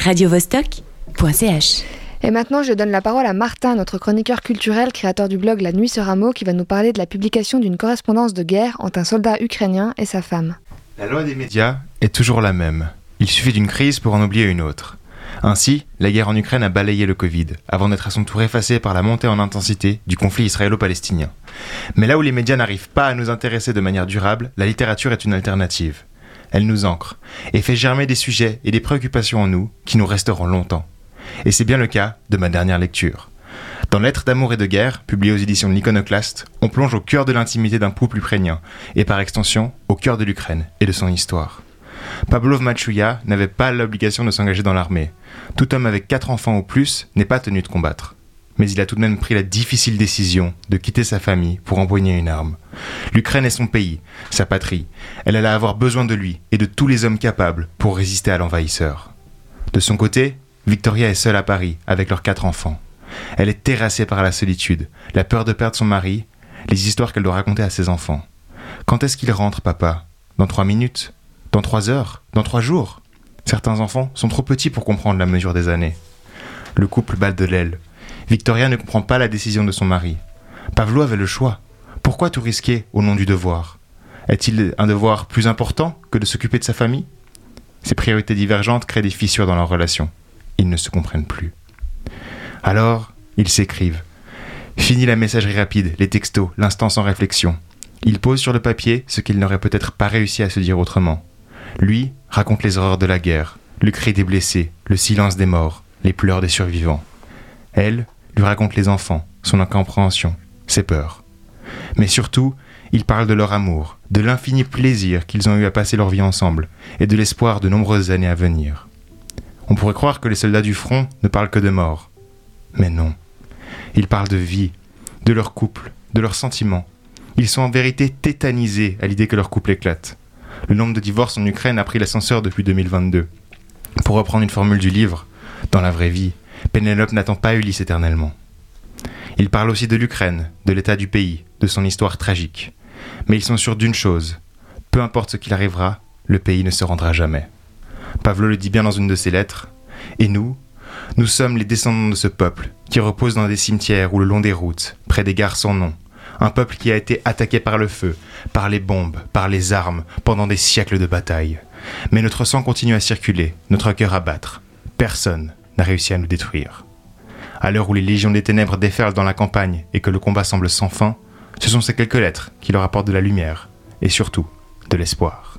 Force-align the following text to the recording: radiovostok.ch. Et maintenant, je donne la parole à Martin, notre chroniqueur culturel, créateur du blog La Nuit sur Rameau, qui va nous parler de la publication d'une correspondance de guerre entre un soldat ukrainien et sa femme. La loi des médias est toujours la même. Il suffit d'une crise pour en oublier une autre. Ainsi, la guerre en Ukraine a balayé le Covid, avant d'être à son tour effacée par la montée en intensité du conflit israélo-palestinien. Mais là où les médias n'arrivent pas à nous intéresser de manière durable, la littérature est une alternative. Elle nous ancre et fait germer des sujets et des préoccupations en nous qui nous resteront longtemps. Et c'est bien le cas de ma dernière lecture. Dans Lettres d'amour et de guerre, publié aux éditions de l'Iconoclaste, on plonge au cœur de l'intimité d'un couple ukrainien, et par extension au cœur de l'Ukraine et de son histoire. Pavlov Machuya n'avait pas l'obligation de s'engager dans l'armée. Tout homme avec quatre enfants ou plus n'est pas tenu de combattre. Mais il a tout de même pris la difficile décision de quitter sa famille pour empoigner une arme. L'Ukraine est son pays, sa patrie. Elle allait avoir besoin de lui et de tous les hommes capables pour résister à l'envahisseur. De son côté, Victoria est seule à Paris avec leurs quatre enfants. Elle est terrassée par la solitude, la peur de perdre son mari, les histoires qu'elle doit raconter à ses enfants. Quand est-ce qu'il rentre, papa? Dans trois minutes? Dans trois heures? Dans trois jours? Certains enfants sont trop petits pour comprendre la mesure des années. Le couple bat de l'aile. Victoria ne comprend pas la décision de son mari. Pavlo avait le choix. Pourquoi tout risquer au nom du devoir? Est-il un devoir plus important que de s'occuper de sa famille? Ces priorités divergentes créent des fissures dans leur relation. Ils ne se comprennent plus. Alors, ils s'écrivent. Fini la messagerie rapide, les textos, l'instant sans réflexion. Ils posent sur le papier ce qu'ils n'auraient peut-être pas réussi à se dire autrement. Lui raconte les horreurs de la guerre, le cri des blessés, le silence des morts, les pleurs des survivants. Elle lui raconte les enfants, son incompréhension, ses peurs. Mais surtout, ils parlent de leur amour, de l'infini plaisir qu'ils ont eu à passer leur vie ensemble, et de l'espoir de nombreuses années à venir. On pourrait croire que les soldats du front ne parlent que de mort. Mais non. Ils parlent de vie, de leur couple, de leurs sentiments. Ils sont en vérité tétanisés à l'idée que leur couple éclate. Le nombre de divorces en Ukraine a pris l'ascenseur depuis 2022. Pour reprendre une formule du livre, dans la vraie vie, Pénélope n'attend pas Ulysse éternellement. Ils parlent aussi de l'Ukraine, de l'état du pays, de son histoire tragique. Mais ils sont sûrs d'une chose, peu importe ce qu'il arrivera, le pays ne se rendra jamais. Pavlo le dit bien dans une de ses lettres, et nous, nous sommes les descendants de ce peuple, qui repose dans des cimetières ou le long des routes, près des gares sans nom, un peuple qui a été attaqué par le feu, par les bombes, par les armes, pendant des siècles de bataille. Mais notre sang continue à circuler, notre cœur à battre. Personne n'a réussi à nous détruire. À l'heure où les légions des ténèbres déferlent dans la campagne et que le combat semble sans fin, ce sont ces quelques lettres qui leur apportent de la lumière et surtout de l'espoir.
radiovostok.ch. 0.00 1.82
Et 2.22 2.30
maintenant, 2.30 2.62
je 2.62 2.72
donne 2.72 2.90
la 2.90 3.02
parole 3.02 3.26
à 3.26 3.32
Martin, 3.32 3.74
notre 3.74 3.98
chroniqueur 3.98 4.40
culturel, 4.40 4.92
créateur 4.92 5.28
du 5.28 5.36
blog 5.36 5.60
La 5.60 5.72
Nuit 5.72 5.88
sur 5.88 6.04
Rameau, 6.04 6.32
qui 6.32 6.44
va 6.44 6.52
nous 6.52 6.64
parler 6.64 6.92
de 6.92 6.98
la 6.98 7.06
publication 7.06 7.58
d'une 7.58 7.76
correspondance 7.76 8.34
de 8.34 8.42
guerre 8.42 8.76
entre 8.78 8.98
un 8.98 9.04
soldat 9.04 9.36
ukrainien 9.40 9.94
et 9.98 10.06
sa 10.06 10.22
femme. 10.22 10.56
La 10.98 11.06
loi 11.06 11.22
des 11.22 11.34
médias 11.34 11.78
est 12.00 12.14
toujours 12.14 12.40
la 12.40 12.52
même. 12.52 12.88
Il 13.20 13.28
suffit 13.28 13.52
d'une 13.52 13.66
crise 13.66 14.00
pour 14.00 14.14
en 14.14 14.22
oublier 14.22 14.44
une 14.46 14.62
autre. 14.62 14.96
Ainsi, 15.42 15.86
la 15.98 16.10
guerre 16.10 16.28
en 16.28 16.36
Ukraine 16.36 16.62
a 16.62 16.68
balayé 16.68 17.06
le 17.06 17.14
Covid, 17.14 17.46
avant 17.68 17.88
d'être 17.88 18.06
à 18.06 18.10
son 18.10 18.24
tour 18.24 18.42
effacée 18.42 18.80
par 18.80 18.94
la 18.94 19.02
montée 19.02 19.28
en 19.28 19.38
intensité 19.38 20.00
du 20.06 20.16
conflit 20.16 20.44
israélo-palestinien. 20.44 21.30
Mais 21.96 22.06
là 22.06 22.18
où 22.18 22.22
les 22.22 22.32
médias 22.32 22.56
n'arrivent 22.56 22.88
pas 22.88 23.06
à 23.06 23.14
nous 23.14 23.30
intéresser 23.30 23.72
de 23.72 23.80
manière 23.80 24.06
durable, 24.06 24.50
la 24.56 24.66
littérature 24.66 25.12
est 25.12 25.24
une 25.24 25.34
alternative. 25.34 26.04
Elle 26.50 26.66
nous 26.66 26.84
ancre 26.84 27.18
et 27.52 27.62
fait 27.62 27.76
germer 27.76 28.06
des 28.06 28.14
sujets 28.14 28.60
et 28.64 28.70
des 28.70 28.80
préoccupations 28.80 29.42
en 29.42 29.46
nous 29.46 29.70
qui 29.84 29.98
nous 29.98 30.06
resteront 30.06 30.46
longtemps. 30.46 30.86
Et 31.44 31.52
c'est 31.52 31.64
bien 31.64 31.76
le 31.76 31.86
cas 31.86 32.16
de 32.28 32.36
ma 32.36 32.48
dernière 32.48 32.78
lecture. 32.78 33.30
Dans 33.90 33.98
Lettres 33.98 34.24
d'amour 34.24 34.52
et 34.52 34.56
de 34.56 34.66
guerre, 34.66 35.02
publié 35.02 35.32
aux 35.32 35.36
éditions 35.36 35.68
de 35.68 35.74
l'Iconoclaste, 35.74 36.46
on 36.60 36.68
plonge 36.68 36.94
au 36.94 37.00
cœur 37.00 37.24
de 37.24 37.32
l'intimité 37.32 37.78
d'un 37.78 37.90
couple 37.90 38.18
ukrainien, 38.18 38.60
et 38.94 39.04
par 39.04 39.18
extension 39.20 39.72
au 39.88 39.96
cœur 39.96 40.16
de 40.16 40.24
l'Ukraine 40.24 40.66
et 40.80 40.86
de 40.86 40.92
son 40.92 41.08
histoire. 41.08 41.62
Pavlov 42.28 42.62
Machuya 42.62 43.20
n'avait 43.24 43.48
pas 43.48 43.72
l'obligation 43.72 44.24
de 44.24 44.30
s'engager 44.30 44.62
dans 44.62 44.72
l'armée. 44.72 45.10
Tout 45.56 45.74
homme 45.74 45.86
avec 45.86 46.06
quatre 46.08 46.30
enfants 46.30 46.56
ou 46.56 46.62
plus 46.62 47.08
n'est 47.16 47.24
pas 47.24 47.40
tenu 47.40 47.62
de 47.62 47.68
combattre. 47.68 48.14
Mais 48.60 48.70
il 48.70 48.80
a 48.82 48.84
tout 48.84 48.94
de 48.94 49.00
même 49.00 49.16
pris 49.16 49.32
la 49.32 49.42
difficile 49.42 49.96
décision 49.96 50.52
de 50.68 50.76
quitter 50.76 51.02
sa 51.02 51.18
famille 51.18 51.58
pour 51.64 51.78
empoigner 51.78 52.18
une 52.18 52.28
arme. 52.28 52.58
L'Ukraine 53.14 53.46
est 53.46 53.48
son 53.48 53.66
pays, 53.66 54.00
sa 54.28 54.44
patrie. 54.44 54.84
Elle 55.24 55.36
allait 55.36 55.48
avoir 55.48 55.76
besoin 55.76 56.04
de 56.04 56.12
lui 56.12 56.42
et 56.52 56.58
de 56.58 56.66
tous 56.66 56.86
les 56.86 57.06
hommes 57.06 57.18
capables 57.18 57.68
pour 57.78 57.96
résister 57.96 58.30
à 58.30 58.36
l'envahisseur. 58.36 59.14
De 59.72 59.80
son 59.80 59.96
côté, 59.96 60.36
Victoria 60.66 61.08
est 61.08 61.14
seule 61.14 61.36
à 61.36 61.42
Paris 61.42 61.78
avec 61.86 62.10
leurs 62.10 62.20
quatre 62.20 62.44
enfants. 62.44 62.78
Elle 63.38 63.48
est 63.48 63.64
terrassée 63.64 64.04
par 64.04 64.22
la 64.22 64.30
solitude, 64.30 64.90
la 65.14 65.24
peur 65.24 65.46
de 65.46 65.54
perdre 65.54 65.76
son 65.76 65.86
mari, 65.86 66.26
les 66.68 66.86
histoires 66.86 67.14
qu'elle 67.14 67.22
doit 67.22 67.32
raconter 67.32 67.62
à 67.62 67.70
ses 67.70 67.88
enfants. 67.88 68.26
Quand 68.84 69.02
est-ce 69.02 69.16
qu'il 69.16 69.32
rentre, 69.32 69.62
papa? 69.62 70.04
Dans 70.36 70.46
trois 70.46 70.66
minutes? 70.66 71.14
Dans 71.52 71.62
trois 71.62 71.88
heures? 71.88 72.24
Dans 72.34 72.42
trois 72.42 72.60
jours? 72.60 73.00
Certains 73.46 73.80
enfants 73.80 74.10
sont 74.12 74.28
trop 74.28 74.42
petits 74.42 74.68
pour 74.68 74.84
comprendre 74.84 75.18
la 75.18 75.24
mesure 75.24 75.54
des 75.54 75.70
années. 75.70 75.96
Le 76.76 76.86
couple 76.86 77.16
bat 77.16 77.32
de 77.32 77.46
l'aile. 77.46 77.78
Victoria 78.30 78.68
ne 78.68 78.76
comprend 78.76 79.02
pas 79.02 79.18
la 79.18 79.26
décision 79.26 79.64
de 79.64 79.72
son 79.72 79.84
mari. 79.84 80.16
Pavlo 80.76 81.02
avait 81.02 81.16
le 81.16 81.26
choix. 81.26 81.60
Pourquoi 82.04 82.30
tout 82.30 82.40
risquer 82.40 82.84
au 82.92 83.02
nom 83.02 83.16
du 83.16 83.26
devoir? 83.26 83.80
Est-il 84.28 84.72
un 84.78 84.86
devoir 84.86 85.26
plus 85.26 85.48
important 85.48 86.00
que 86.12 86.18
de 86.18 86.24
s'occuper 86.24 86.60
de 86.60 86.64
sa 86.64 86.72
famille? 86.72 87.06
Ces 87.82 87.96
priorités 87.96 88.36
divergentes 88.36 88.86
créent 88.86 89.02
des 89.02 89.10
fissures 89.10 89.48
dans 89.48 89.56
leur 89.56 89.68
relation. 89.68 90.10
Ils 90.58 90.68
ne 90.68 90.76
se 90.76 90.90
comprennent 90.90 91.26
plus. 91.26 91.52
Alors, 92.62 93.12
ils 93.36 93.48
s'écrivent. 93.48 94.02
Fini 94.76 95.06
la 95.06 95.16
messagerie 95.16 95.56
rapide, 95.56 95.96
les 95.98 96.08
textos, 96.08 96.50
l'instant 96.56 96.88
sans 96.88 97.02
réflexion. 97.02 97.56
Ils 98.04 98.20
posent 98.20 98.40
sur 98.40 98.52
le 98.52 98.60
papier 98.60 99.04
ce 99.08 99.20
qu'ils 99.20 99.40
n'auraient 99.40 99.58
peut-être 99.58 99.90
pas 99.90 100.06
réussi 100.06 100.44
à 100.44 100.50
se 100.50 100.60
dire 100.60 100.78
autrement. 100.78 101.24
Lui 101.80 102.12
raconte 102.28 102.62
les 102.62 102.78
horreurs 102.78 102.98
de 102.98 103.06
la 103.06 103.18
guerre, 103.18 103.58
le 103.80 103.90
cri 103.90 104.12
des 104.12 104.22
blessés, 104.22 104.70
le 104.86 104.96
silence 104.96 105.36
des 105.36 105.46
morts, 105.46 105.82
les 106.04 106.12
pleurs 106.12 106.40
des 106.40 106.48
survivants. 106.48 107.02
Elle 107.72 108.06
lui 108.40 108.46
raconte 108.46 108.74
les 108.74 108.88
enfants, 108.88 109.26
son 109.42 109.60
incompréhension, 109.60 110.34
ses 110.66 110.82
peurs. 110.82 111.22
Mais 111.96 112.06
surtout, 112.06 112.54
ils 112.90 113.04
parlent 113.04 113.26
de 113.26 113.34
leur 113.34 113.52
amour, 113.52 113.98
de 114.10 114.22
l'infini 114.22 114.64
plaisir 114.64 115.26
qu'ils 115.26 115.48
ont 115.50 115.56
eu 115.56 115.66
à 115.66 115.70
passer 115.70 115.98
leur 115.98 116.08
vie 116.08 116.22
ensemble, 116.22 116.68
et 117.00 117.06
de 117.06 117.16
l'espoir 117.16 117.60
de 117.60 117.68
nombreuses 117.68 118.10
années 118.10 118.26
à 118.26 118.34
venir. 118.34 118.88
On 119.68 119.74
pourrait 119.74 119.94
croire 119.94 120.20
que 120.20 120.28
les 120.28 120.34
soldats 120.34 120.62
du 120.62 120.72
front 120.72 121.06
ne 121.22 121.28
parlent 121.28 121.50
que 121.50 121.58
de 121.58 121.68
mort. 121.68 122.10
Mais 122.72 122.88
non. 122.88 123.14
Ils 123.94 124.08
parlent 124.08 124.28
de 124.28 124.38
vie, 124.38 124.72
de 125.26 125.34
leur 125.34 125.52
couple, 125.52 125.92
de 126.14 126.22
leurs 126.22 126.34
sentiments. 126.34 126.86
Ils 127.36 127.48
sont 127.48 127.62
en 127.62 127.70
vérité 127.70 128.08
tétanisés 128.08 128.96
à 129.02 129.06
l'idée 129.06 129.26
que 129.26 129.36
leur 129.36 129.50
couple 129.50 129.72
éclate. 129.72 130.16
Le 130.68 130.74
nombre 130.74 130.94
de 130.94 131.00
divorces 131.00 131.36
en 131.36 131.44
Ukraine 131.44 131.78
a 131.78 131.84
pris 131.84 131.98
l'ascenseur 131.98 132.40
depuis 132.40 132.64
2022. 132.64 133.28
Pour 134.04 134.16
reprendre 134.16 134.44
une 134.44 134.50
formule 134.50 134.78
du 134.78 134.90
livre, 134.90 135.26
dans 135.72 135.82
la 135.82 135.90
vraie 135.90 136.08
vie, 136.08 136.32
Pénélope 136.72 137.12
n'attend 137.12 137.34
pas 137.34 137.54
Ulysse 137.54 137.80
éternellement. 137.80 138.32
Ils 139.38 139.50
parlent 139.50 139.70
aussi 139.70 139.88
de 139.88 139.96
l'Ukraine, 139.96 140.50
de 140.66 140.72
l'état 140.72 140.96
du 140.96 141.08
pays, 141.08 141.44
de 141.60 141.66
son 141.66 141.84
histoire 141.84 142.18
tragique. 142.18 142.72
Mais 143.26 143.36
ils 143.36 143.44
sont 143.44 143.56
sûrs 143.56 143.76
d'une 143.76 143.94
chose, 143.94 144.38
peu 144.90 145.02
importe 145.02 145.30
ce 145.30 145.36
qu'il 145.36 145.54
arrivera, 145.54 146.00
le 146.26 146.38
pays 146.38 146.64
ne 146.64 146.70
se 146.70 146.84
rendra 146.84 147.12
jamais. 147.12 147.48
Pavlo 148.22 148.48
le 148.48 148.56
dit 148.56 148.70
bien 148.70 148.82
dans 148.82 148.90
une 148.90 149.06
de 149.06 149.14
ses 149.14 149.30
lettres, 149.30 149.68
et 150.18 150.28
nous, 150.28 150.56
nous 151.16 151.26
sommes 151.26 151.56
les 151.56 151.64
descendants 151.64 152.08
de 152.10 152.14
ce 152.14 152.28
peuple, 152.28 152.70
qui 152.90 153.00
repose 153.00 153.34
dans 153.34 153.48
des 153.48 153.56
cimetières 153.56 154.14
ou 154.14 154.18
le 154.18 154.24
long 154.24 154.40
des 154.40 154.52
routes, 154.52 154.96
près 155.08 155.24
des 155.24 155.34
gares 155.34 155.56
sans 155.56 155.74
nom, 155.74 155.94
un 156.40 156.50
peuple 156.50 156.76
qui 156.76 156.90
a 156.90 156.96
été 156.96 157.20
attaqué 157.24 157.60
par 157.60 157.78
le 157.78 157.88
feu, 157.88 158.16
par 158.52 158.68
les 158.68 158.80
bombes, 158.80 159.18
par 159.32 159.48
les 159.48 159.72
armes, 159.72 160.04
pendant 160.24 160.46
des 160.46 160.56
siècles 160.56 160.98
de 160.98 161.06
bataille. 161.06 161.60
Mais 162.10 162.22
notre 162.22 162.44
sang 162.44 162.62
continue 162.62 162.94
à 162.94 163.00
circuler, 163.00 163.54
notre 163.70 163.92
cœur 163.92 164.14
à 164.14 164.20
battre. 164.20 164.62
Personne 164.96 165.52
n'a 165.80 165.84
réussi 165.84 166.12
à 166.12 166.18
nous 166.18 166.26
détruire. 166.26 166.84
À 167.58 167.70
l'heure 167.70 167.88
où 167.88 167.94
les 167.94 168.02
légions 168.02 168.30
des 168.30 168.42
ténèbres 168.42 168.76
déferlent 168.76 169.14
dans 169.14 169.24
la 169.24 169.32
campagne 169.32 169.86
et 169.94 170.00
que 170.00 170.10
le 170.10 170.18
combat 170.18 170.44
semble 170.44 170.68
sans 170.68 170.90
fin, 170.90 171.16
ce 171.58 171.70
sont 171.70 171.80
ces 171.80 171.94
quelques 171.94 172.14
lettres 172.14 172.50
qui 172.60 172.72
leur 172.72 172.82
apportent 172.82 173.06
de 173.06 173.12
la 173.12 173.22
lumière 173.22 173.70
et 174.02 174.10
surtout 174.10 174.46
de 174.90 174.96
l'espoir. 174.98 175.58